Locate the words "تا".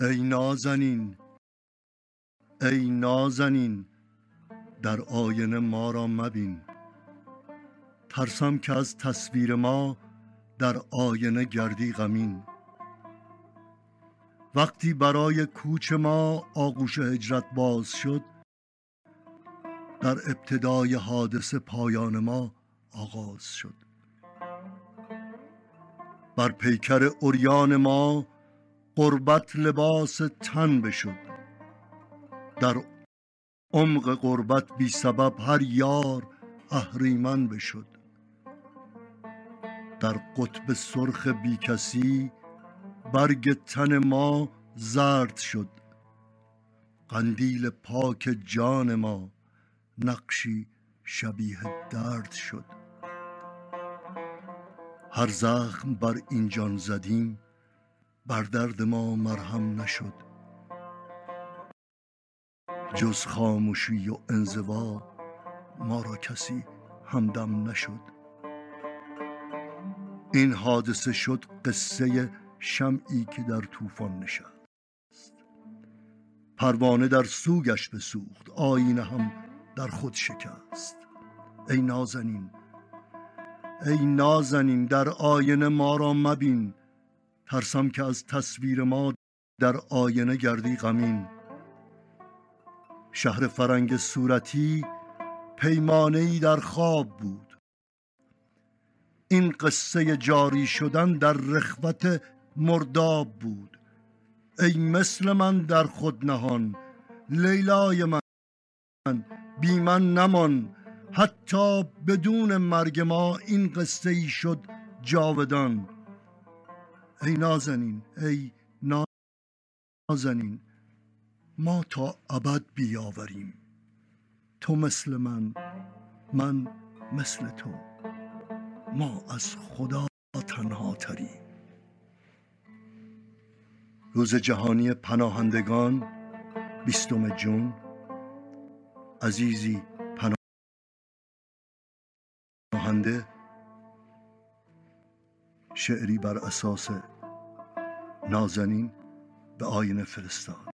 121.90-122.18